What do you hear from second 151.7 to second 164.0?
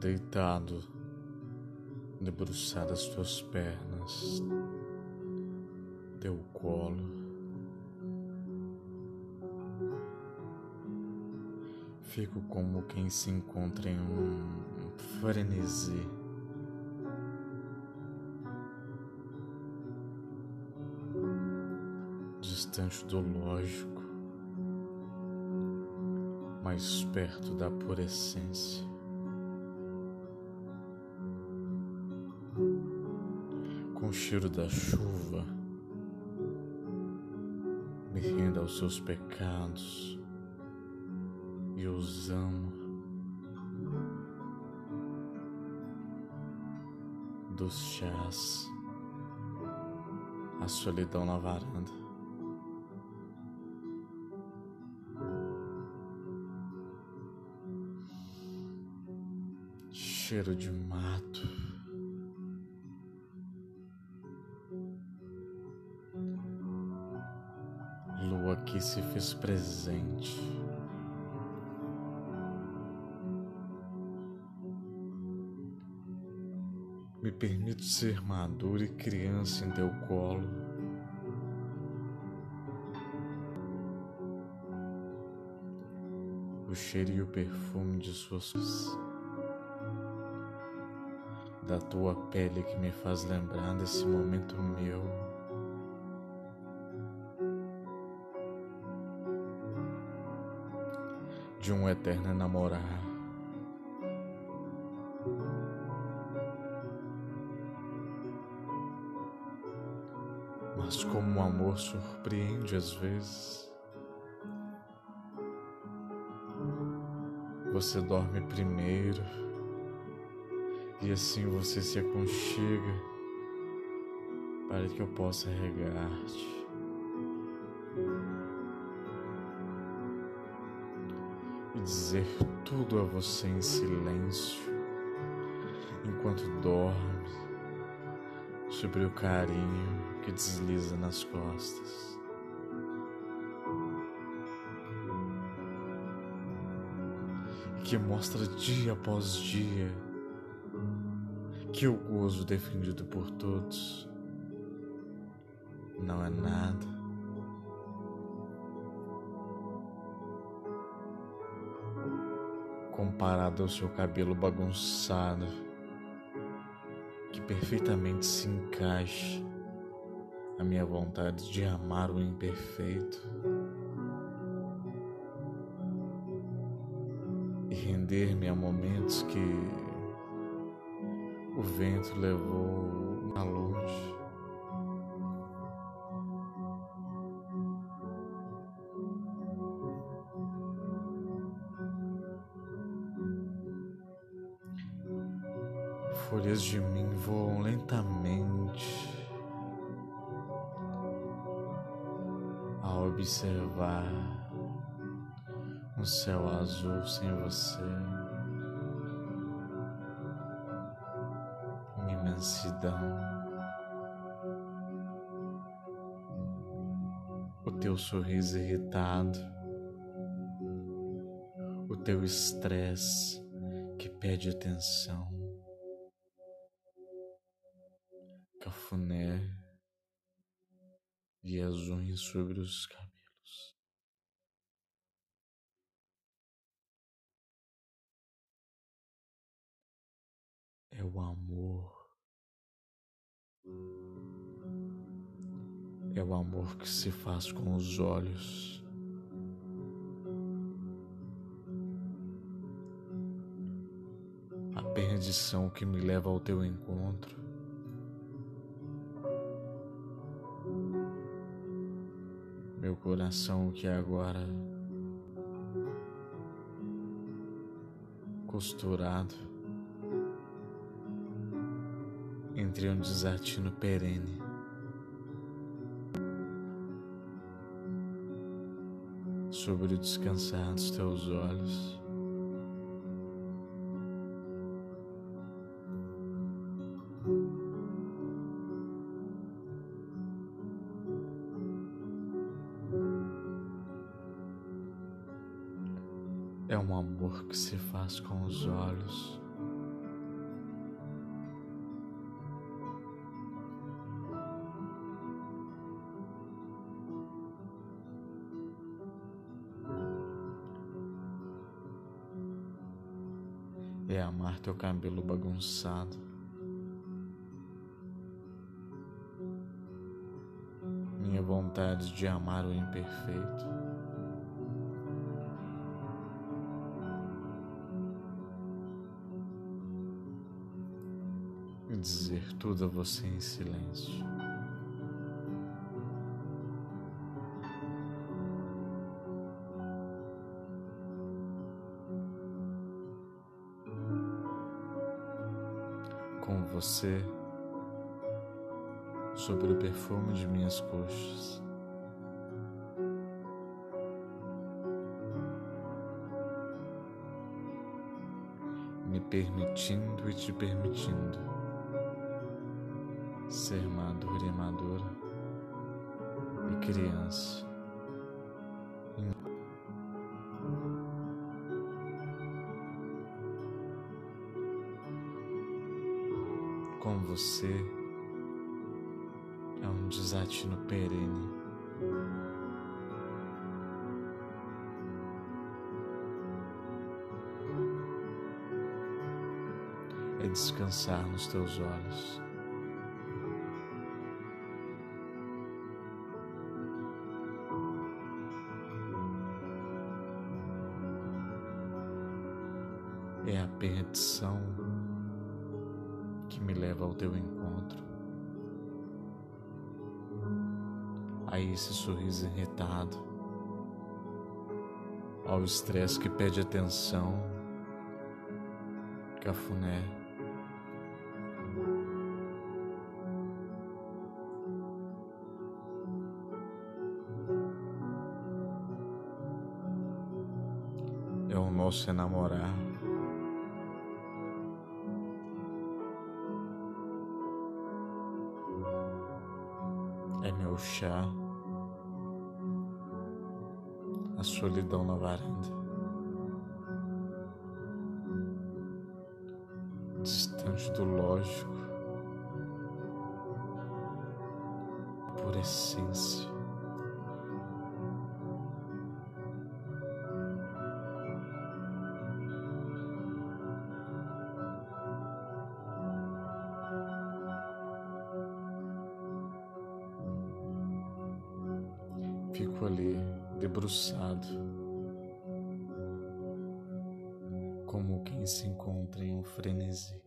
que o gozo defendido por todos não é nada. Comparado ao seu